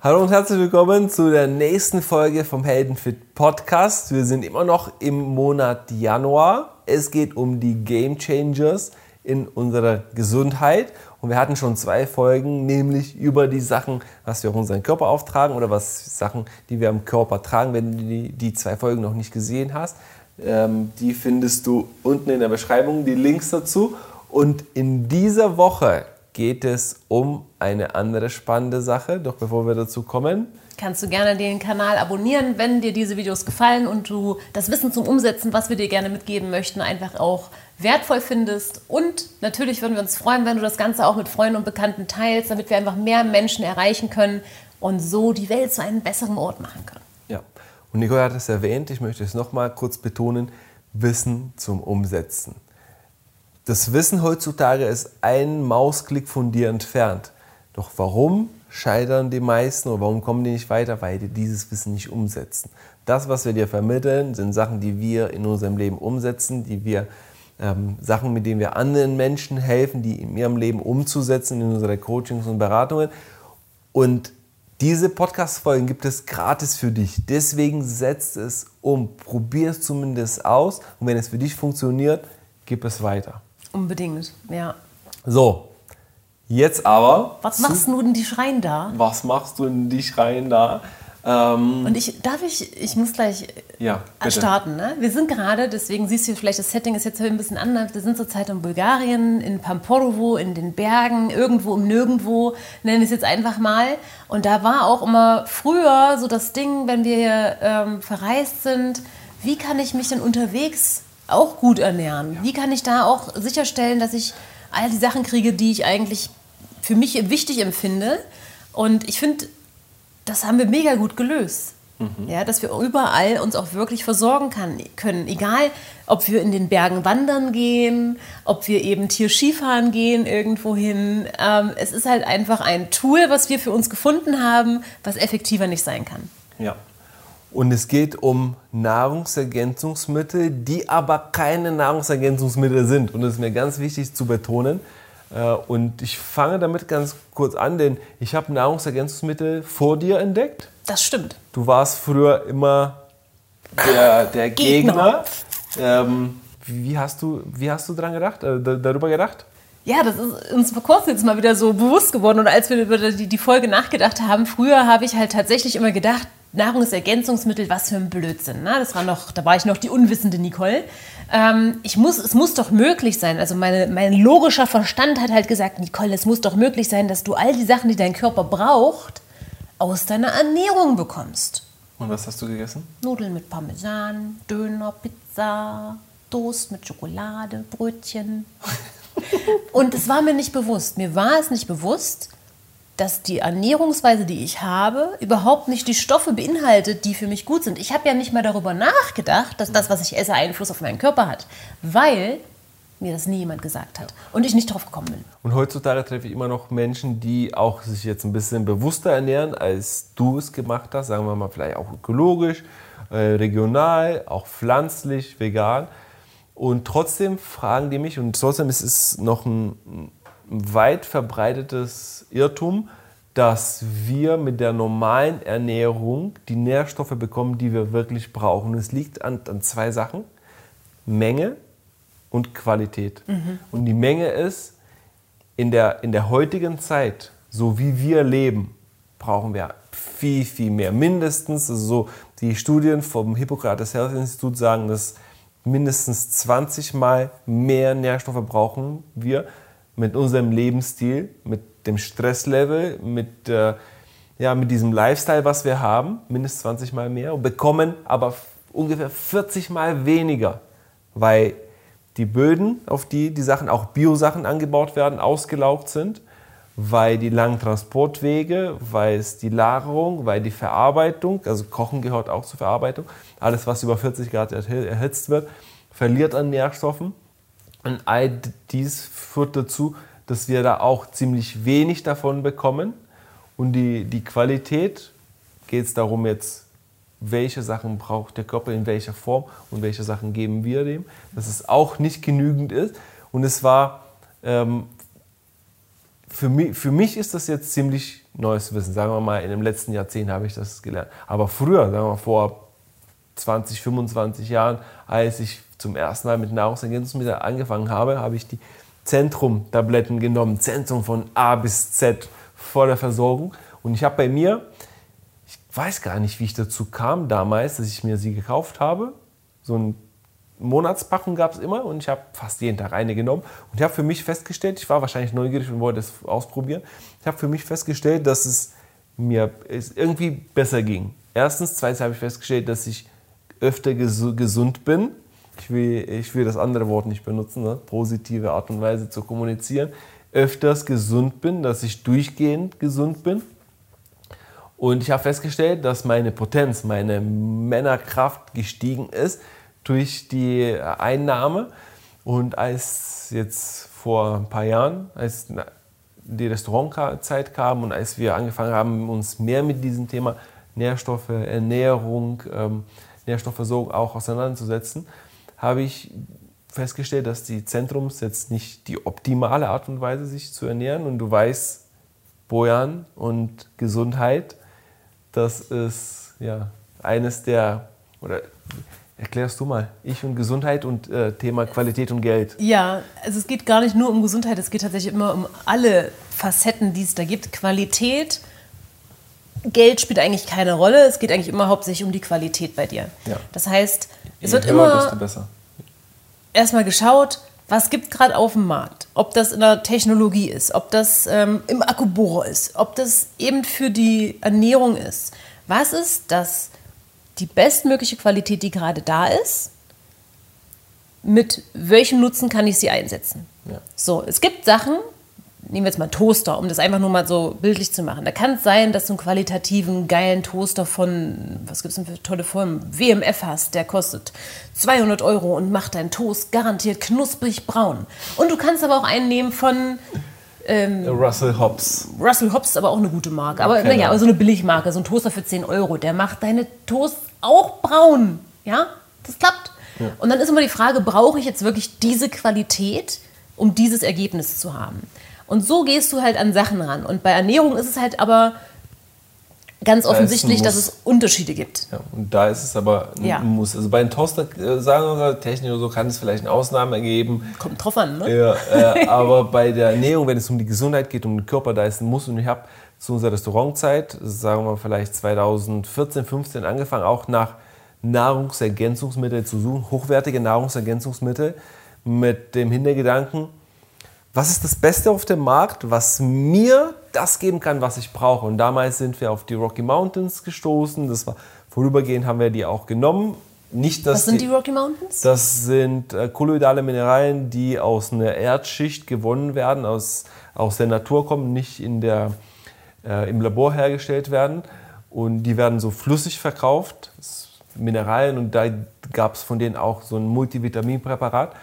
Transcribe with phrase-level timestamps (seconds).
[0.00, 4.14] Hallo und herzlich willkommen zu der nächsten Folge vom Heldenfit Podcast.
[4.14, 6.76] Wir sind immer noch im Monat Januar.
[6.86, 8.92] Es geht um die Game Changers
[9.24, 10.92] in unserer Gesundheit.
[11.20, 15.08] Und wir hatten schon zwei Folgen, nämlich über die Sachen, was wir auf unseren Körper
[15.08, 17.72] auftragen oder was Sachen, die wir am Körper tragen.
[17.72, 19.96] Wenn du die, die zwei Folgen noch nicht gesehen hast,
[20.40, 23.96] ähm, die findest du unten in der Beschreibung, die Links dazu.
[24.30, 26.04] Und in dieser Woche
[26.38, 29.18] geht es um eine andere spannende Sache.
[29.18, 30.46] Doch bevor wir dazu kommen,
[30.76, 34.92] kannst du gerne den Kanal abonnieren, wenn dir diese Videos gefallen und du das Wissen
[34.92, 38.82] zum Umsetzen, was wir dir gerne mitgeben möchten, einfach auch wertvoll findest.
[38.86, 42.06] Und natürlich würden wir uns freuen, wenn du das Ganze auch mit Freunden und Bekannten
[42.06, 44.40] teilst, damit wir einfach mehr Menschen erreichen können
[44.78, 47.04] und so die Welt zu einem besseren Ort machen können.
[47.26, 47.42] Ja,
[47.92, 50.52] und Nicole hat es erwähnt, ich möchte es nochmal kurz betonen,
[50.92, 52.54] Wissen zum Umsetzen.
[53.68, 57.32] Das Wissen heutzutage ist ein Mausklick von dir entfernt.
[57.74, 61.02] Doch warum scheitern die meisten oder warum kommen die nicht weiter?
[61.02, 62.70] Weil die dieses Wissen nicht umsetzen.
[63.04, 67.08] Das, was wir dir vermitteln, sind Sachen, die wir in unserem Leben umsetzen, die wir
[67.60, 71.98] ähm, Sachen, mit denen wir anderen Menschen helfen, die in ihrem Leben umzusetzen in unsere
[71.98, 73.10] Coachings und Beratungen.
[73.92, 74.32] Und
[74.80, 77.26] diese Podcast-Folgen gibt es gratis für dich.
[77.26, 79.14] Deswegen setzt es um.
[79.18, 80.80] Probier es zumindest aus.
[81.00, 82.24] Und wenn es für dich funktioniert,
[82.64, 83.42] gib es weiter.
[83.78, 84.74] Unbedingt, ja.
[85.24, 85.68] So,
[86.48, 87.38] jetzt aber.
[87.42, 88.92] Was machst du denn die Schreien da?
[88.96, 90.82] Was machst du denn die Schreien da?
[91.24, 93.46] Ähm, und ich darf ich, ich muss gleich
[93.78, 94.74] ja, starten.
[94.74, 94.96] Ne?
[94.98, 97.94] Wir sind gerade, deswegen siehst du vielleicht, das Setting ist jetzt ein bisschen anders.
[97.94, 103.04] Wir sind zurzeit in Bulgarien, in Pamporovo, in den Bergen, irgendwo im Nirgendwo, nenne ich
[103.04, 103.86] es jetzt einfach mal.
[104.26, 109.02] Und da war auch immer früher so das Ding, wenn wir ähm, verreist sind,
[109.42, 112.38] wie kann ich mich denn unterwegs auch gut ernähren?
[112.42, 114.34] Wie kann ich da auch sicherstellen, dass ich
[114.70, 116.30] all die Sachen kriege, die ich eigentlich
[116.82, 118.18] für mich wichtig empfinde?
[118.72, 119.46] Und ich finde,
[120.24, 121.74] das haben wir mega gut gelöst.
[121.98, 122.28] Mhm.
[122.28, 125.26] Ja, dass wir überall uns auch wirklich versorgen kann, können.
[125.26, 125.70] Egal,
[126.06, 131.26] ob wir in den Bergen wandern gehen, ob wir eben Tierskifahren gehen irgendwo hin.
[131.38, 135.66] Ähm, es ist halt einfach ein Tool, was wir für uns gefunden haben, was effektiver
[135.66, 136.30] nicht sein kann.
[136.58, 136.76] Ja,
[137.50, 143.14] und es geht um Nahrungsergänzungsmittel, die aber keine Nahrungsergänzungsmittel sind.
[143.14, 144.80] Und das ist mir ganz wichtig zu betonen.
[145.34, 150.68] Äh, und ich fange damit ganz kurz an, denn ich habe Nahrungsergänzungsmittel vor dir entdeckt.
[150.86, 151.36] Das stimmt.
[151.52, 153.02] Du warst früher immer
[153.86, 155.24] der, der Gegner.
[155.74, 156.02] Gegner.
[156.02, 159.44] Ähm, wie, hast du, wie hast du dran gedacht, äh, darüber gedacht?
[159.84, 162.40] Ja, das ist uns vor kurzem jetzt mal wieder so bewusst geworden.
[162.40, 165.92] Und als wir über die, die Folge nachgedacht haben, früher habe ich halt tatsächlich immer
[165.92, 168.62] gedacht, Nahrungsergänzungsmittel, was für ein Blödsinn.
[168.62, 168.74] Ne?
[168.78, 170.84] Das war noch, da war ich noch die unwissende Nicole.
[171.30, 173.38] Ähm, ich muss, es muss doch möglich sein.
[173.38, 177.22] Also meine, mein logischer Verstand hat halt gesagt, Nicole, es muss doch möglich sein, dass
[177.22, 179.20] du all die Sachen, die dein Körper braucht,
[179.78, 181.64] aus deiner Ernährung bekommst.
[181.98, 182.86] Und was hast du gegessen?
[183.02, 185.96] Nudeln mit Parmesan, Döner, Pizza,
[186.30, 188.46] Toast mit Schokolade, Brötchen.
[189.72, 190.96] Und es war mir nicht bewusst.
[190.96, 192.30] Mir war es nicht bewusst,
[192.98, 197.64] dass die Ernährungsweise, die ich habe, überhaupt nicht die Stoffe beinhaltet, die für mich gut
[197.64, 197.78] sind.
[197.78, 200.98] Ich habe ja nicht mal darüber nachgedacht, dass das, was ich esse, Einfluss auf meinen
[200.98, 201.46] Körper hat,
[201.80, 202.38] weil
[203.00, 205.24] mir das nie jemand gesagt hat und ich nicht drauf gekommen bin.
[205.44, 209.54] Und heutzutage treffe ich immer noch Menschen, die auch sich jetzt ein bisschen bewusster ernähren,
[209.54, 212.64] als du es gemacht hast, sagen wir mal vielleicht auch ökologisch,
[213.10, 215.86] äh, regional, auch pflanzlich, vegan.
[216.56, 220.10] Und trotzdem fragen die mich, und trotzdem ist es noch ein
[220.48, 222.88] weit verbreitetes Irrtum,
[223.34, 228.74] dass wir mit der normalen Ernährung die Nährstoffe bekommen, die wir wirklich brauchen.
[228.74, 230.24] Es liegt an, an zwei Sachen.
[231.06, 231.56] Menge
[232.30, 233.22] und Qualität.
[233.26, 233.58] Mhm.
[233.70, 234.74] Und die Menge ist,
[235.56, 238.74] in der, in der heutigen Zeit, so wie wir leben,
[239.18, 240.92] brauchen wir viel, viel mehr.
[240.92, 242.08] Mindestens, also so
[242.40, 245.14] die Studien vom Hippokrates Health Institute sagen, dass
[245.64, 249.46] mindestens 20 Mal mehr Nährstoffe brauchen wir
[249.98, 253.74] mit unserem Lebensstil, mit dem Stresslevel, mit, äh,
[254.38, 258.34] ja, mit diesem Lifestyle, was wir haben, mindestens 20 Mal mehr und bekommen aber
[258.72, 260.60] ungefähr 40 Mal weniger,
[261.14, 261.54] weil
[262.16, 266.20] die Böden, auf die die Sachen, auch Biosachen angebaut werden, ausgelaugt sind,
[266.76, 272.44] weil die langen Transportwege, weil es die Lagerung, weil die Verarbeitung, also Kochen gehört auch
[272.44, 273.04] zur Verarbeitung,
[273.40, 275.48] alles was über 40 Grad erhitzt wird,
[275.90, 277.14] verliert an Nährstoffen
[277.88, 278.40] und all
[278.70, 279.96] dies führt dazu,
[280.26, 282.92] dass wir da auch ziemlich wenig davon bekommen.
[283.56, 285.12] Und die, die Qualität
[285.66, 286.66] geht es darum jetzt,
[287.20, 291.48] welche Sachen braucht der Körper in welcher Form und welche Sachen geben wir dem, dass
[291.48, 292.94] es auch nicht genügend ist.
[293.32, 294.04] Und es war
[294.42, 294.84] ähm,
[296.28, 298.92] für mich, für mich ist das jetzt ziemlich neues Wissen.
[298.92, 301.08] Sagen wir mal, in dem letzten Jahrzehnt habe ich das gelernt.
[301.26, 302.67] Aber früher, sagen wir mal vor
[303.38, 308.58] 20, 25 Jahren, als ich zum ersten Mal mit Nahrungsergänzungsmitteln angefangen habe, habe ich die
[309.04, 310.60] Zentrum-Tabletten genommen.
[310.60, 313.54] Zentrum von A bis Z voller Versorgung.
[313.82, 314.66] Und ich habe bei mir,
[315.46, 319.12] ich weiß gar nicht, wie ich dazu kam damals, dass ich mir sie gekauft habe.
[319.62, 319.94] So eine
[320.58, 323.42] Monatspackung gab es immer und ich habe fast jeden Tag eine genommen.
[323.70, 326.82] Und ich habe für mich festgestellt, ich war wahrscheinlich neugierig und wollte es ausprobieren.
[327.20, 328.74] Ich habe für mich festgestellt, dass es
[329.16, 331.14] mir irgendwie besser ging.
[331.34, 333.08] Erstens, zweitens habe ich festgestellt, dass ich
[333.60, 335.10] öfter gesund bin.
[335.60, 337.76] Ich will, ich will das andere Wort nicht benutzen, ne?
[337.76, 339.92] positive Art und Weise zu kommunizieren.
[340.32, 343.42] Öfters gesund bin, dass ich durchgehend gesund bin.
[344.76, 349.40] Und ich habe festgestellt, dass meine Potenz, meine Männerkraft gestiegen ist
[349.82, 351.70] durch die Einnahme.
[352.24, 355.48] Und als jetzt vor ein paar Jahren, als
[356.22, 360.36] die Restaurantzeit kam und als wir angefangen haben, uns mehr mit diesem Thema
[360.74, 362.84] Nährstoffe, Ernährung, ähm,
[363.28, 365.06] Nährstoffversorgung auch auseinanderzusetzen,
[365.56, 366.10] habe ich
[366.70, 371.18] festgestellt, dass die Zentrums jetzt nicht die optimale Art und Weise sich zu ernähren und
[371.18, 371.84] du weißt,
[372.48, 374.56] Bojan und Gesundheit,
[375.32, 376.70] das ist ja
[377.02, 377.88] eines der,
[378.20, 378.40] oder
[379.18, 382.56] erklärst du mal, ich und Gesundheit und äh, Thema Qualität und Geld.
[382.58, 386.10] Ja, also es geht gar nicht nur um Gesundheit, es geht tatsächlich immer um alle
[386.30, 387.52] Facetten, die es da gibt.
[387.52, 388.40] Qualität,
[389.64, 391.06] Geld spielt eigentlich keine Rolle.
[391.06, 393.08] Es geht eigentlich immer hauptsächlich um die Qualität bei dir.
[393.26, 393.36] Ja.
[393.52, 394.08] Das heißt,
[394.40, 395.10] es wird immer
[396.52, 399.08] erstmal geschaut, was gibt gerade auf dem Markt.
[399.14, 403.64] Ob das in der Technologie ist, ob das ähm, im Akkubohrer ist, ob das eben
[403.64, 405.32] für die Ernährung ist.
[405.66, 406.70] Was ist das
[407.38, 409.72] die bestmögliche Qualität, die gerade da ist?
[411.22, 413.46] Mit welchem Nutzen kann ich sie einsetzen?
[413.66, 413.80] Ja.
[413.96, 414.96] So, es gibt Sachen,
[415.70, 418.24] nehmen wir jetzt mal Toaster, um das einfach nur mal so bildlich zu machen.
[418.24, 422.06] Da kann es sein, dass du einen qualitativen, geilen Toaster von, was gibt es denn
[422.06, 424.32] für tolle Formen, WMF hast, der kostet
[424.74, 428.06] 200 Euro und macht deinen Toast garantiert knusprig braun.
[428.36, 429.98] Und du kannst aber auch einen nehmen von...
[430.66, 432.08] Ähm, Russell Hobbs.
[432.18, 433.62] Russell Hobbs ist aber auch eine gute Marke.
[433.62, 436.66] Aber okay, naja, so eine Billigmarke, so ein Toaster für 10 Euro, der macht deine
[436.86, 438.38] Toast auch braun.
[438.64, 438.86] Ja,
[439.26, 439.72] das klappt.
[439.98, 440.12] Ja.
[440.18, 443.18] Und dann ist immer die Frage, brauche ich jetzt wirklich diese Qualität,
[443.56, 445.02] um dieses Ergebnis zu haben?
[445.48, 447.04] Und so gehst du halt an Sachen ran.
[447.04, 448.54] Und bei Ernährung ist es halt aber
[449.84, 451.88] ganz offensichtlich, dass es Unterschiede gibt.
[451.90, 453.38] Ja, und da ist es aber ein ja.
[453.38, 453.74] Muss.
[453.74, 457.00] Also bei den Toaster, äh, sagen wir Technik oder so, kann es vielleicht eine Ausnahme
[457.00, 457.54] geben.
[457.58, 458.36] Kommt drauf an, ne?
[458.36, 458.54] Ja,
[458.94, 461.84] äh, aber bei der Ernährung, wenn es um die Gesundheit geht, um den Körper, da
[461.84, 462.28] ist ein Muss.
[462.28, 462.62] Und ich habe
[462.98, 467.54] zu unserer Restaurantzeit, sagen wir vielleicht 2014, 15 angefangen, auch nach
[468.02, 471.54] Nahrungsergänzungsmitteln zu suchen, hochwertige Nahrungsergänzungsmittel
[472.04, 473.48] mit dem Hintergedanken,
[474.34, 478.46] was ist das Beste auf dem Markt, was mir das geben kann, was ich brauche.
[478.46, 481.08] Und damals sind wir auf die Rocky Mountains gestoßen.
[481.08, 481.36] Das war
[481.70, 483.36] vorübergehend haben wir die auch genommen.
[483.70, 485.20] Nicht, was sind die, die, Rocky Mountains?
[485.20, 491.26] Das sind äh, kolloidale Mineralien, die aus einer Erdschicht gewonnen werden, aus, aus der Natur
[491.26, 492.32] kommen, nicht in der,
[493.04, 494.62] äh, im Labor hergestellt werden.
[495.10, 497.12] Und die werden so flüssig verkauft,
[497.74, 498.38] Mineralien.
[498.38, 498.66] Und da
[499.12, 501.54] gab es von denen auch so ein Multivitaminpräparat.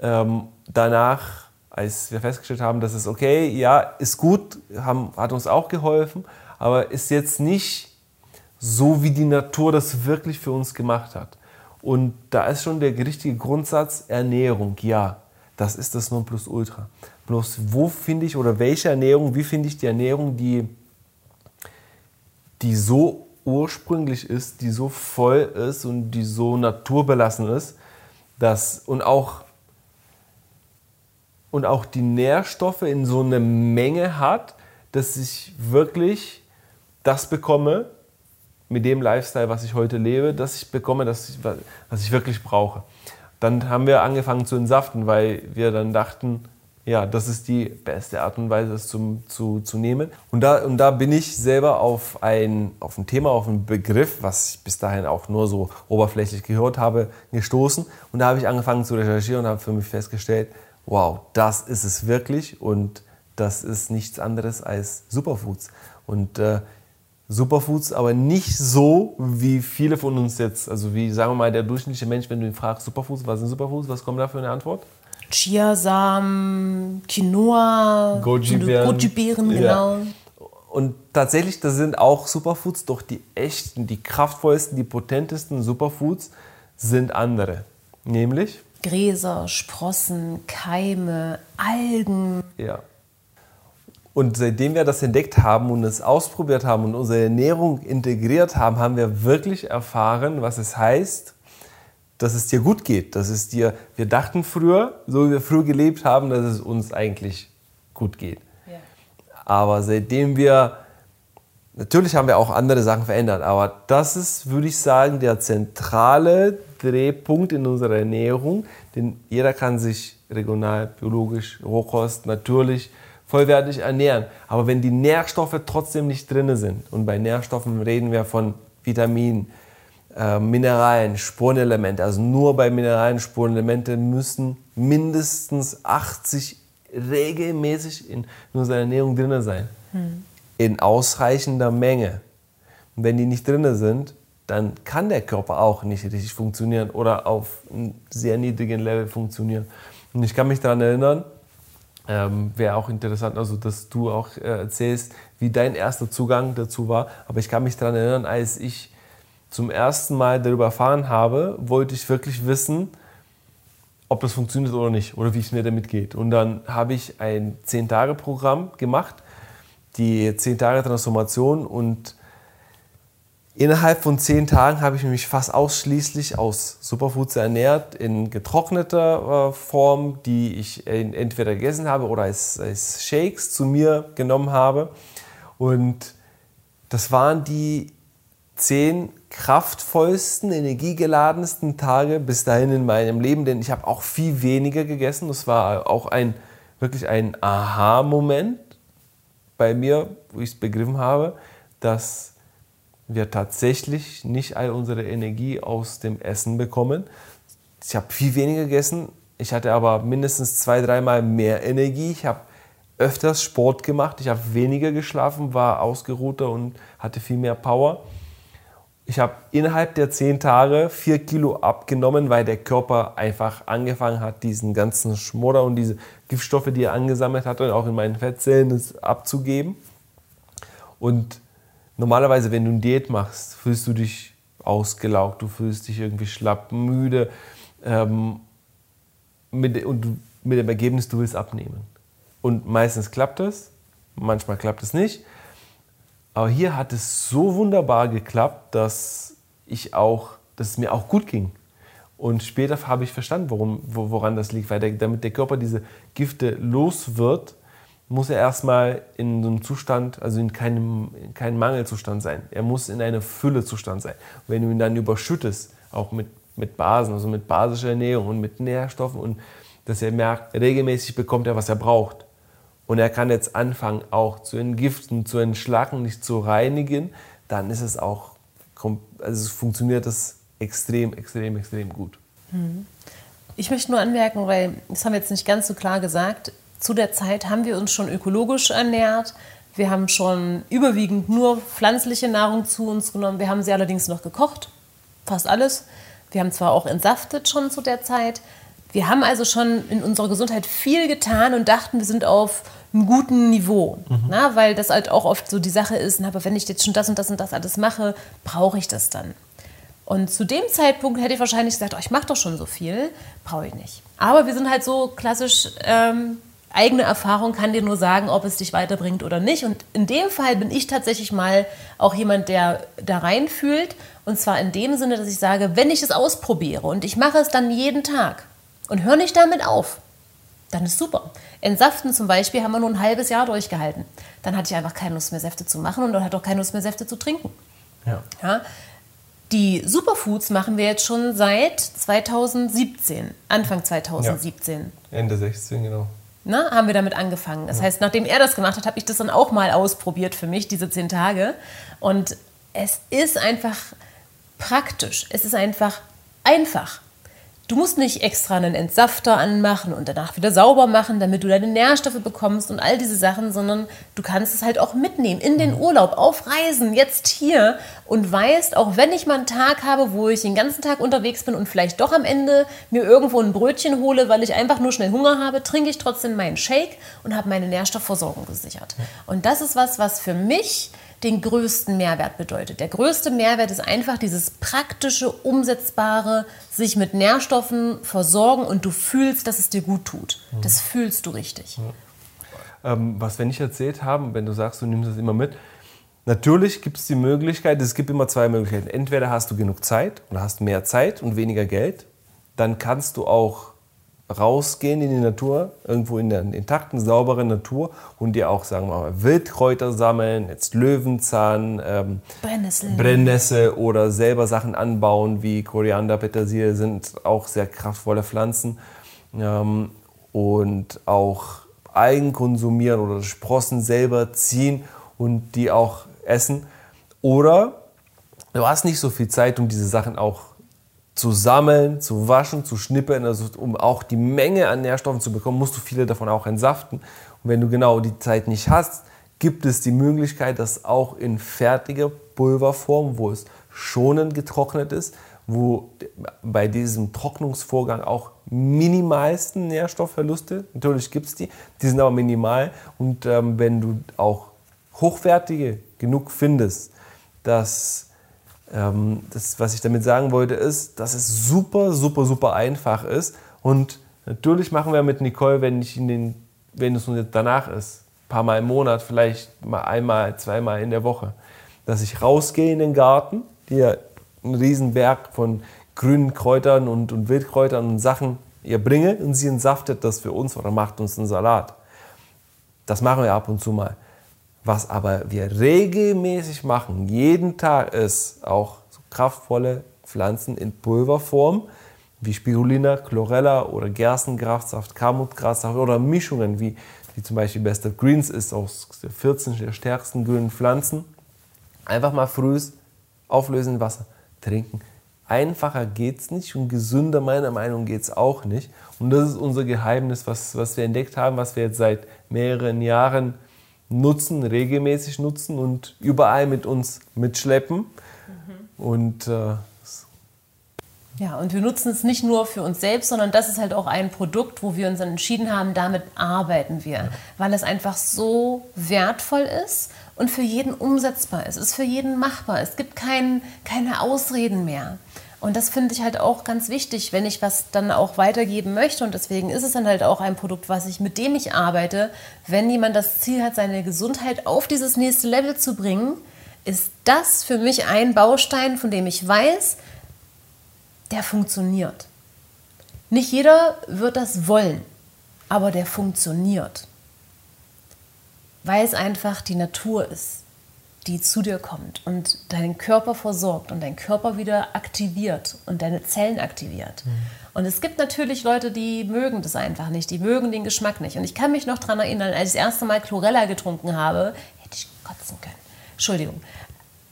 [0.00, 5.46] Ähm, danach als wir festgestellt haben, dass es okay, ja, ist gut, haben, hat uns
[5.46, 6.24] auch geholfen,
[6.58, 7.96] aber ist jetzt nicht
[8.58, 11.38] so, wie die Natur das wirklich für uns gemacht hat.
[11.80, 15.22] Und da ist schon der richtige Grundsatz Ernährung, ja,
[15.56, 16.88] das ist das Nonplusultra.
[17.26, 20.68] Bloß wo finde ich oder welche Ernährung, wie finde ich die Ernährung, die,
[22.60, 27.76] die so ursprünglich ist, die so voll ist und die so naturbelassen ist,
[28.38, 29.44] dass, und auch
[31.50, 34.54] und auch die Nährstoffe in so einer Menge hat,
[34.92, 36.42] dass ich wirklich
[37.02, 37.86] das bekomme,
[38.70, 41.38] mit dem Lifestyle, was ich heute lebe, dass ich bekomme, dass ich,
[41.90, 42.84] was ich wirklich brauche.
[43.40, 46.44] Dann haben wir angefangen zu entsaften, weil wir dann dachten,
[46.86, 50.10] ja, das ist die beste Art und Weise, das zu, zu, zu nehmen.
[50.30, 54.22] Und da, und da bin ich selber auf ein, auf ein Thema, auf einen Begriff,
[54.22, 57.86] was ich bis dahin auch nur so oberflächlich gehört habe, gestoßen.
[58.12, 60.48] Und da habe ich angefangen zu recherchieren und habe für mich festgestellt,
[60.86, 63.02] wow, das ist es wirklich und
[63.36, 65.70] das ist nichts anderes als Superfoods.
[66.06, 66.60] Und äh,
[67.28, 71.62] Superfoods, aber nicht so, wie viele von uns jetzt, also wie sagen wir mal der
[71.62, 74.50] durchschnittliche Mensch, wenn du ihn fragst, Superfoods, was sind Superfoods, was kommt da für eine
[74.50, 74.82] Antwort?
[75.30, 79.98] Chiasamen, Quinoa, Goji-Beeren, Goji genau.
[79.98, 80.00] Ja.
[80.70, 86.30] Und tatsächlich, das sind auch Superfoods, doch die echten, die kraftvollsten, die potentesten Superfoods
[86.76, 87.64] sind andere.
[88.04, 92.42] Nämlich Gräser, Sprossen, Keime, Algen.
[92.56, 92.80] Ja.
[94.12, 98.76] Und seitdem wir das entdeckt haben und es ausprobiert haben und unsere Ernährung integriert haben,
[98.78, 101.34] haben wir wirklich erfahren, was es heißt,
[102.18, 103.16] dass es dir gut geht.
[103.16, 106.92] Dass es dir, wir dachten früher, so wie wir früher gelebt haben, dass es uns
[106.92, 107.50] eigentlich
[107.94, 108.40] gut geht.
[108.66, 108.78] Ja.
[109.44, 110.76] Aber seitdem wir,
[111.80, 116.58] natürlich haben wir auch andere Sachen verändert, aber das ist, würde ich sagen, der zentrale
[116.78, 122.90] Drehpunkt in unserer Ernährung, denn jeder kann sich regional, biologisch, Rohkost, natürlich
[123.26, 124.26] vollwertig ernähren.
[124.46, 129.50] Aber wenn die Nährstoffe trotzdem nicht drin sind, und bei Nährstoffen reden wir von Vitaminen,
[130.16, 136.58] äh, Mineralien, Spurenelemente, also nur bei Mineralien, Spurenelemente müssen mindestens 80
[136.92, 139.68] regelmäßig in unserer Ernährung drin sein.
[139.92, 140.24] Hm.
[140.60, 142.20] In ausreichender Menge.
[142.96, 144.14] Und wenn die nicht drin sind,
[144.46, 149.66] dann kann der Körper auch nicht richtig funktionieren oder auf einem sehr niedrigen Level funktionieren.
[150.12, 151.24] Und ich kann mich daran erinnern,
[152.08, 156.88] ähm, Wäre auch interessant, also dass du auch äh, erzählst, wie dein erster Zugang dazu
[156.88, 157.06] war.
[157.28, 158.92] Aber ich kann mich daran erinnern, als ich
[159.48, 162.88] zum ersten Mal darüber erfahren habe, wollte ich wirklich wissen,
[164.08, 166.16] ob das funktioniert oder nicht oder wie es mir damit geht.
[166.16, 169.22] Und dann habe ich ein 10-Tage-Programm gemacht,
[169.96, 172.14] die 10-Tage-Transformation und
[173.60, 179.52] Innerhalb von zehn Tagen habe ich mich fast ausschließlich aus Superfoods ernährt, in getrockneter äh,
[179.52, 184.92] Form, die ich entweder gegessen habe oder als, als Shakes zu mir genommen habe.
[185.58, 186.14] Und
[186.88, 187.92] das waren die
[188.54, 194.84] zehn kraftvollsten, energiegeladensten Tage bis dahin in meinem Leben, denn ich habe auch viel weniger
[194.84, 195.28] gegessen.
[195.28, 196.34] Das war auch ein
[196.78, 198.69] wirklich ein Aha-Moment
[199.60, 201.36] bei mir, wo ich es begriffen habe,
[201.80, 202.32] dass
[203.08, 207.04] wir tatsächlich nicht all unsere Energie aus dem Essen bekommen.
[207.84, 212.10] Ich habe viel weniger gegessen, ich hatte aber mindestens zwei, dreimal mehr Energie.
[212.10, 212.40] Ich habe
[212.96, 218.02] öfters Sport gemacht, ich habe weniger geschlafen, war ausgeruhter und hatte viel mehr Power.
[219.10, 224.44] Ich habe innerhalb der zehn Tage vier Kilo abgenommen, weil der Körper einfach angefangen hat,
[224.44, 225.96] diesen ganzen Schmodder und diese
[226.28, 229.74] Giftstoffe, die er angesammelt hatte, auch in meinen Fettzellen abzugeben.
[231.00, 231.40] Und
[231.96, 236.70] normalerweise, wenn du eine Diät machst, fühlst du dich ausgelaugt, du fühlst dich irgendwie schlapp,
[236.70, 237.30] müde
[237.82, 238.38] ähm,
[239.50, 241.80] mit, und mit dem Ergebnis, du willst abnehmen.
[242.42, 243.72] Und meistens klappt das,
[244.14, 245.24] manchmal klappt es nicht.
[246.34, 251.26] Aber hier hat es so wunderbar geklappt, dass ich auch, dass es mir auch gut
[251.26, 251.52] ging.
[252.16, 255.82] Und später habe ich verstanden, worum, woran das liegt, weil der, damit der Körper diese
[256.14, 257.54] Gifte los wird,
[258.08, 262.42] muss er erstmal in so einem Zustand, also in keinem, in keinem Mangelzustand sein.
[262.50, 264.14] Er muss in einem Füllezustand sein.
[264.46, 268.40] Und wenn du ihn dann überschüttest, auch mit, mit Basen, also mit basischer Ernährung und
[268.40, 269.40] mit Nährstoffen und
[269.84, 272.26] dass er merkt, regelmäßig bekommt er, was er braucht.
[272.90, 277.14] Und er kann jetzt anfangen, auch zu entgiften, zu entschlacken, nicht zu reinigen,
[277.46, 278.32] dann ist es auch,
[279.20, 282.18] also funktioniert das extrem, extrem, extrem gut.
[282.50, 282.86] Mhm.
[283.54, 286.92] Ich möchte nur anmerken, weil das haben wir jetzt nicht ganz so klar gesagt, zu
[286.92, 289.34] der Zeit haben wir uns schon ökologisch ernährt.
[289.76, 293.38] Wir haben schon überwiegend nur pflanzliche Nahrung zu uns genommen.
[293.38, 294.68] Wir haben sie allerdings noch gekocht,
[295.26, 295.84] fast alles.
[296.32, 298.40] Wir haben zwar auch entsaftet schon zu der Zeit.
[298.90, 303.06] Wir haben also schon in unserer Gesundheit viel getan und dachten, wir sind auf einem
[303.06, 303.98] guten Niveau.
[304.08, 304.24] Mhm.
[304.28, 306.84] Na, weil das halt auch oft so die Sache ist, na, aber wenn ich jetzt
[306.84, 309.34] schon das und das und das alles mache, brauche ich das dann.
[310.04, 313.10] Und zu dem Zeitpunkt hätte ich wahrscheinlich gesagt, oh, ich mache doch schon so viel,
[313.44, 314.02] brauche ich nicht.
[314.16, 316.38] Aber wir sind halt so klassisch ähm,
[316.72, 319.64] eigene Erfahrung kann dir nur sagen, ob es dich weiterbringt oder nicht.
[319.64, 321.66] Und in dem Fall bin ich tatsächlich mal
[321.98, 323.96] auch jemand, der da reinfühlt.
[324.24, 327.38] Und zwar in dem Sinne, dass ich sage, wenn ich es ausprobiere und ich mache
[327.38, 328.44] es dann jeden Tag
[328.88, 329.98] und höre nicht damit auf,
[330.70, 331.30] dann ist super.
[331.60, 334.04] Entsaften zum Beispiel haben wir nur ein halbes Jahr durchgehalten.
[334.42, 336.58] Dann hatte ich einfach keine Lust mehr, Säfte zu machen und dann hatte auch keine
[336.58, 337.50] Lust mehr, Säfte zu trinken.
[338.06, 338.22] Ja.
[338.42, 338.60] ja.
[339.52, 344.92] Die Superfoods machen wir jetzt schon seit 2017, Anfang 2017.
[345.10, 345.18] Ja.
[345.18, 346.06] Ende 16, genau
[346.44, 347.66] ne, haben wir damit angefangen.
[347.66, 347.84] Das ja.
[347.84, 350.68] heißt, nachdem er das gemacht hat, habe ich das dann auch mal ausprobiert für mich,
[350.68, 351.54] diese zehn Tage.
[351.98, 352.36] Und
[352.72, 353.76] es ist einfach
[354.58, 355.26] praktisch.
[355.30, 356.00] Es ist einfach
[356.44, 357.00] einfach.
[357.70, 361.68] Du musst nicht extra einen Entsafter anmachen und danach wieder sauber machen, damit du deine
[361.68, 363.86] Nährstoffe bekommst und all diese Sachen, sondern
[364.16, 368.76] du kannst es halt auch mitnehmen in den Urlaub, auf Reisen, jetzt hier und weißt,
[368.76, 371.68] auch wenn ich mal einen Tag habe, wo ich den ganzen Tag unterwegs bin und
[371.68, 375.38] vielleicht doch am Ende mir irgendwo ein Brötchen hole, weil ich einfach nur schnell Hunger
[375.38, 378.96] habe, trinke ich trotzdem meinen Shake und habe meine Nährstoffversorgung gesichert.
[379.28, 380.90] Und das ist was, was für mich
[381.22, 382.80] den größten Mehrwert bedeutet.
[382.80, 389.46] Der größte Mehrwert ist einfach dieses praktische, umsetzbare, sich mit Nährstoffen versorgen und du fühlst,
[389.46, 390.40] dass es dir gut tut.
[390.62, 391.78] Das fühlst du richtig.
[392.84, 395.56] ähm, was wir nicht erzählt haben, wenn du sagst, du nimmst das immer mit.
[396.26, 398.88] Natürlich gibt es die Möglichkeit, es gibt immer zwei Möglichkeiten.
[398.88, 402.06] Entweder hast du genug Zeit oder hast mehr Zeit und weniger Geld.
[402.56, 403.72] Dann kannst du auch
[404.30, 408.98] rausgehen in die Natur, irgendwo in der intakten, sauberen Natur und dir auch, sagen wir
[408.98, 412.90] mal, Wildkräuter sammeln, jetzt Löwenzahn, ähm, Brennnessel.
[412.96, 418.78] Brennnessel oder selber Sachen anbauen, wie Koriander, Petersilie sind auch sehr kraftvolle Pflanzen.
[419.38, 419.90] Ähm,
[420.32, 421.60] und auch
[421.92, 424.84] Algen konsumieren oder Sprossen selber ziehen
[425.18, 426.66] und die auch essen.
[427.20, 427.82] Oder
[428.52, 430.49] du hast nicht so viel Zeit, um diese Sachen auch
[431.14, 435.58] zu sammeln, zu waschen, zu schnippeln, also um auch die Menge an Nährstoffen zu bekommen,
[435.58, 436.96] musst du viele davon auch entsaften.
[437.42, 439.04] Und wenn du genau die Zeit nicht hast,
[439.38, 445.14] gibt es die Möglichkeit, dass auch in fertiger Pulverform, wo es schonend getrocknet ist,
[445.46, 445.90] wo
[446.42, 451.48] bei diesem Trocknungsvorgang auch minimalsten Nährstoffverluste, natürlich gibt es die,
[451.80, 452.72] die sind aber minimal.
[452.98, 454.48] Und ähm, wenn du auch
[455.00, 456.92] hochwertige genug findest,
[457.42, 458.09] dass
[458.72, 463.36] das, was ich damit sagen wollte, ist, dass es super, super, super einfach ist.
[463.62, 466.34] Und natürlich machen wir mit Nicole, wenn, ich in den,
[466.74, 471.02] wenn es danach ist, ein paar Mal im Monat, vielleicht mal einmal, zweimal in der
[471.02, 471.34] Woche,
[471.84, 473.98] dass ich rausgehe in den Garten, hier
[474.44, 475.62] einen riesen Berg von
[475.96, 480.56] grünen Kräutern und, und Wildkräutern und Sachen ihr bringe und sie entsaftet das für uns
[480.56, 481.74] oder macht uns einen Salat.
[482.86, 483.96] Das machen wir ab und zu mal.
[484.64, 491.68] Was aber wir regelmäßig machen, jeden Tag, ist auch so kraftvolle Pflanzen in Pulverform,
[492.20, 496.76] wie Spirulina, Chlorella oder Gerstenkraftsaft, Kamutgrassaft oder Mischungen, wie,
[497.14, 501.04] wie zum Beispiel Best of Greens ist aus 14 der stärksten grünen Pflanzen.
[501.86, 502.74] Einfach mal frühes
[503.28, 504.04] auflösen Wasser
[504.42, 504.80] trinken.
[505.26, 508.68] Einfacher geht es nicht und gesünder meiner Meinung geht es auch nicht.
[508.98, 512.82] Und das ist unser Geheimnis, was, was wir entdeckt haben, was wir jetzt seit mehreren
[512.82, 513.34] Jahren
[513.90, 517.78] nutzen, regelmäßig nutzen und überall mit uns mitschleppen.
[517.78, 518.84] Mhm.
[518.84, 519.56] Und äh,
[521.18, 523.86] ja, und wir nutzen es nicht nur für uns selbst, sondern das ist halt auch
[523.86, 527.08] ein Produkt, wo wir uns entschieden haben, damit arbeiten wir, ja.
[527.36, 531.56] weil es einfach so wertvoll ist und für jeden umsetzbar ist.
[531.56, 532.62] Es ist für jeden machbar.
[532.62, 534.96] Es gibt kein, keine Ausreden mehr.
[535.40, 539.04] Und das finde ich halt auch ganz wichtig, wenn ich was dann auch weitergeben möchte.
[539.04, 542.10] Und deswegen ist es dann halt auch ein Produkt, was ich, mit dem ich arbeite.
[542.46, 546.18] Wenn jemand das Ziel hat, seine Gesundheit auf dieses nächste Level zu bringen,
[546.66, 549.78] ist das für mich ein Baustein, von dem ich weiß,
[551.10, 552.06] der funktioniert.
[553.08, 554.82] Nicht jeder wird das wollen,
[555.48, 556.86] aber der funktioniert.
[558.62, 560.44] Weil es einfach die Natur ist
[561.06, 566.02] die zu dir kommt und deinen Körper versorgt und deinen Körper wieder aktiviert und deine
[566.02, 567.04] Zellen aktiviert.
[567.06, 567.10] Mhm.
[567.54, 571.16] Und es gibt natürlich Leute, die mögen das einfach nicht, die mögen den Geschmack nicht.
[571.16, 574.34] Und ich kann mich noch daran erinnern, als ich das erste Mal Chlorella getrunken habe,
[574.58, 575.54] hätte ich kotzen können.
[575.92, 576.40] Entschuldigung.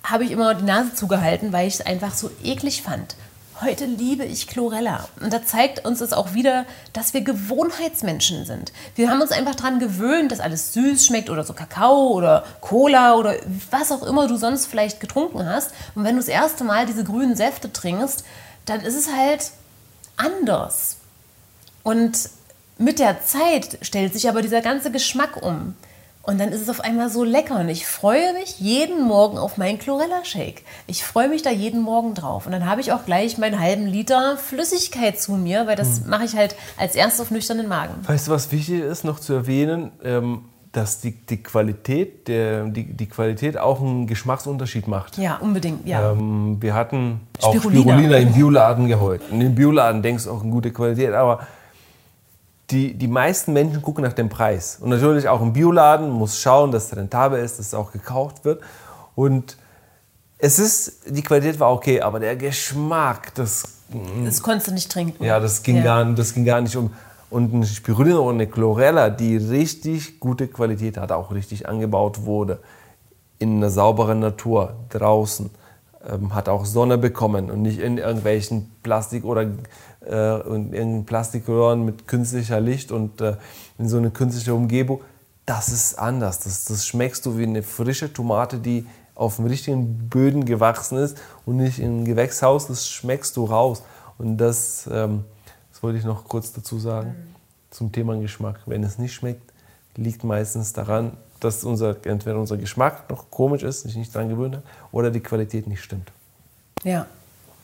[0.04, 3.16] Habe ich immer die Nase zugehalten, weil ich es einfach so eklig fand.
[3.60, 5.08] Heute liebe ich Chlorella.
[5.20, 8.72] Und da zeigt uns es auch wieder, dass wir Gewohnheitsmenschen sind.
[8.94, 13.16] Wir haben uns einfach daran gewöhnt, dass alles süß schmeckt oder so Kakao oder Cola
[13.16, 13.34] oder
[13.72, 15.72] was auch immer du sonst vielleicht getrunken hast.
[15.96, 18.24] Und wenn du das erste Mal diese grünen Säfte trinkst,
[18.64, 19.50] dann ist es halt
[20.16, 20.98] anders.
[21.82, 22.30] Und
[22.78, 25.74] mit der Zeit stellt sich aber dieser ganze Geschmack um.
[26.28, 29.56] Und dann ist es auf einmal so lecker und ich freue mich jeden Morgen auf
[29.56, 30.62] meinen Chlorella-Shake.
[30.86, 32.44] Ich freue mich da jeden Morgen drauf.
[32.44, 36.10] Und dann habe ich auch gleich meinen halben Liter Flüssigkeit zu mir, weil das hm.
[36.10, 37.94] mache ich halt als erstes auf nüchternen Magen.
[38.06, 39.90] Weißt du, was wichtig ist noch zu erwähnen?
[40.04, 45.16] Ähm, dass die, die, Qualität, der, die, die Qualität auch einen Geschmacksunterschied macht.
[45.16, 45.88] Ja, unbedingt.
[45.88, 46.12] Ja.
[46.12, 47.80] Ähm, wir hatten Spirulina.
[47.80, 49.22] auch Spirulina im Bioladen geholt.
[49.30, 51.46] Und im Bioladen denkst du auch eine gute Qualität, aber
[52.70, 54.78] die, die meisten Menschen gucken nach dem Preis.
[54.80, 58.44] Und natürlich auch im Bioladen muss schauen, dass es rentabel ist, dass es auch gekauft
[58.44, 58.62] wird.
[59.14, 59.56] Und
[60.38, 63.64] es ist, die Qualität war okay, aber der Geschmack, das.
[64.24, 65.24] Das konntest du nicht trinken.
[65.24, 65.82] Ja, das ging, ja.
[65.82, 66.92] Gar, das ging gar nicht um.
[67.30, 72.60] Und eine Spirulina und eine Chlorella, die richtig gute Qualität hat, auch richtig angebaut wurde,
[73.38, 75.50] in einer sauberen Natur, draußen,
[76.06, 79.46] ähm, hat auch Sonne bekommen und nicht in irgendwelchen Plastik- oder
[80.06, 83.36] äh, in Plastikröhren mit künstlicher Licht und äh,
[83.78, 85.02] in so eine künstliche Umgebung,
[85.46, 86.40] das ist anders.
[86.40, 91.18] Das, das schmeckst du wie eine frische Tomate, die auf dem richtigen Böden gewachsen ist
[91.44, 93.82] und nicht im Gewächshaus, das schmeckst du raus.
[94.18, 95.24] Und das, ähm,
[95.72, 97.34] das wollte ich noch kurz dazu sagen mhm.
[97.70, 98.60] zum Thema Geschmack.
[98.66, 99.52] Wenn es nicht schmeckt,
[99.96, 104.56] liegt meistens daran, dass unser, entweder unser Geschmack noch komisch ist, sich nicht daran gewöhnt
[104.56, 106.10] hat, oder die Qualität nicht stimmt.
[106.84, 107.06] Ja,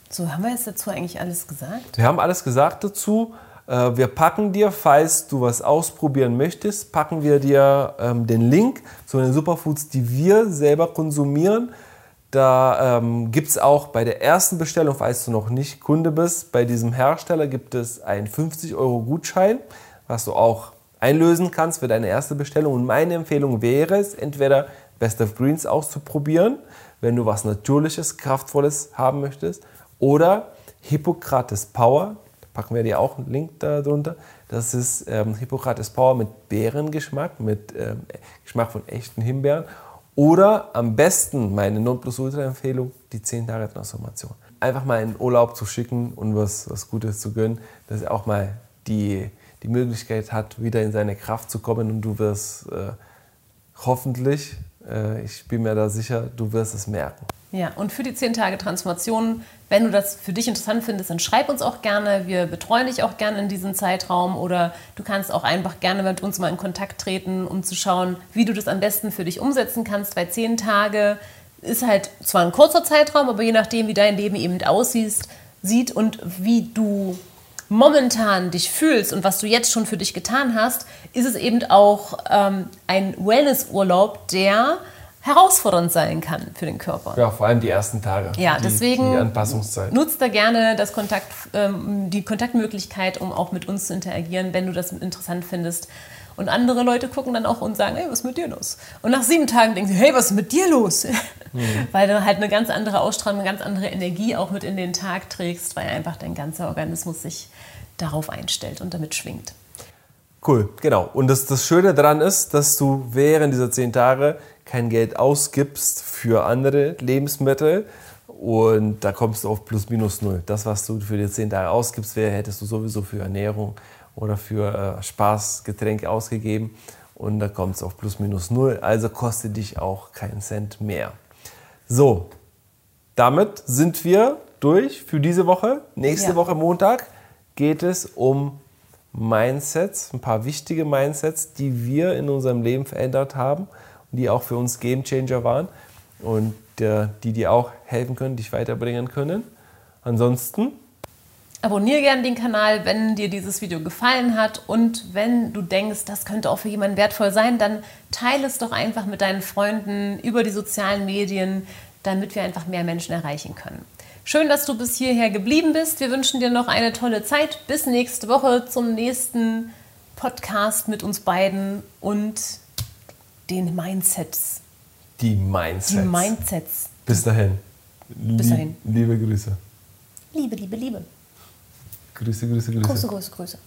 [0.09, 1.97] so, haben wir jetzt dazu eigentlich alles gesagt?
[1.97, 3.33] Wir haben alles gesagt dazu.
[3.67, 8.81] Äh, wir packen dir, falls du was ausprobieren möchtest, packen wir dir ähm, den Link
[9.05, 11.73] zu den Superfoods, die wir selber konsumieren.
[12.31, 16.51] Da ähm, gibt es auch bei der ersten Bestellung, falls du noch nicht Kunde bist,
[16.51, 19.59] bei diesem Hersteller gibt es einen 50 Euro Gutschein,
[20.07, 22.73] was du auch einlösen kannst für deine erste Bestellung.
[22.73, 24.67] Und meine Empfehlung wäre es, entweder
[24.99, 26.59] Best of Greens auszuprobieren,
[27.01, 29.63] wenn du was Natürliches, Kraftvolles haben möchtest,
[29.99, 32.17] oder Hippokrates Power,
[32.53, 34.15] packen wir dir auch einen Link darunter.
[34.47, 38.01] Das ist ähm, Hippokrates Power mit Beerengeschmack, mit ähm,
[38.43, 39.65] Geschmack von echten Himbeeren.
[40.15, 44.33] Oder am besten meine Nonplusultra-Empfehlung, die 10 Tage Transformation.
[44.61, 48.25] Einfach mal in Urlaub zu schicken und was, was Gutes zu gönnen, dass er auch
[48.25, 48.53] mal
[48.87, 49.29] die,
[49.63, 52.91] die Möglichkeit hat, wieder in seine Kraft zu kommen und du wirst äh,
[53.85, 54.55] hoffentlich,
[54.89, 57.25] äh, ich bin mir da sicher, du wirst es merken.
[57.51, 61.19] Ja, und für die 10 Tage Transformation, wenn du das für dich interessant findest, dann
[61.19, 62.27] schreib uns auch gerne.
[62.27, 66.21] Wir betreuen dich auch gerne in diesem Zeitraum oder du kannst auch einfach gerne mit
[66.21, 69.39] uns mal in Kontakt treten, um zu schauen, wie du das am besten für dich
[69.39, 70.17] umsetzen kannst.
[70.17, 71.17] Weil 10 Tage
[71.61, 75.19] ist halt zwar ein kurzer Zeitraum, aber je nachdem, wie dein Leben eben aussieht
[75.61, 77.17] sieht und wie du
[77.69, 81.63] momentan dich fühlst und was du jetzt schon für dich getan hast, ist es eben
[81.69, 84.77] auch ähm, ein Wellnessurlaub, der
[85.25, 87.15] herausfordernd sein kann für den Körper.
[87.17, 88.31] Ja, vor allem die ersten Tage.
[88.39, 89.91] Ja, die, deswegen die Anpassungszeit.
[89.91, 94.67] nutzt da gerne das Kontakt, ähm, die Kontaktmöglichkeit, um auch mit uns zu interagieren, wenn
[94.67, 95.87] du das interessant findest.
[96.37, 98.77] Und andere Leute gucken dann auch und sagen, hey, was ist mit dir los?
[99.01, 101.07] Und nach sieben Tagen denken sie, hey, was ist mit dir los?
[101.55, 101.87] Mhm.
[101.93, 104.91] weil du halt eine ganz andere Ausstrahlung, eine ganz andere Energie auch mit in den
[104.91, 107.47] Tag trägst, weil einfach dein ganzer Organismus sich
[107.95, 109.53] darauf einstellt und damit schwingt.
[110.45, 111.09] Cool, genau.
[111.13, 116.01] Und das, das Schöne daran ist, dass du während dieser zehn Tage kein Geld ausgibst
[116.01, 117.85] für andere Lebensmittel
[118.27, 120.43] und da kommst du auf plus minus null.
[120.45, 123.75] Das, was du für die zehn Tage ausgibst, wäre, hättest du sowieso für Ernährung
[124.15, 126.75] oder für äh, Spaß, Getränke ausgegeben
[127.15, 128.79] und da kommt es auf plus minus null.
[128.81, 131.13] Also kostet dich auch keinen Cent mehr.
[131.87, 132.29] So,
[133.15, 135.81] damit sind wir durch für diese Woche.
[135.95, 136.35] Nächste ja.
[136.35, 137.07] Woche Montag
[137.55, 138.59] geht es um
[139.13, 143.67] Mindsets, ein paar wichtige Mindsets, die wir in unserem Leben verändert haben
[144.15, 145.67] die auch für uns Game Changer waren
[146.19, 149.43] und äh, die dir auch helfen können, dich weiterbringen können.
[150.01, 150.71] Ansonsten
[151.65, 156.23] Abonniere gerne den Kanal, wenn dir dieses Video gefallen hat und wenn du denkst, das
[156.23, 160.43] könnte auch für jemanden wertvoll sein, dann teile es doch einfach mit deinen Freunden über
[160.43, 161.65] die sozialen Medien,
[162.03, 163.83] damit wir einfach mehr Menschen erreichen können.
[164.25, 165.99] Schön, dass du bis hierher geblieben bist.
[166.01, 167.57] Wir wünschen dir noch eine tolle Zeit.
[167.65, 169.71] Bis nächste Woche zum nächsten
[170.15, 172.39] Podcast mit uns beiden und
[173.49, 174.61] den Mindsets.
[175.19, 175.87] Die Mindsets.
[175.93, 176.89] Die Mindsets.
[177.07, 177.57] Bis dahin.
[178.09, 178.77] Bis dahin.
[178.83, 179.57] Liebe Grüße.
[180.31, 181.01] Liebe, liebe, Liebe.
[182.15, 182.87] Grüße, Grüße, Grüße.
[182.87, 183.57] Grüße, Grüße, Grüße.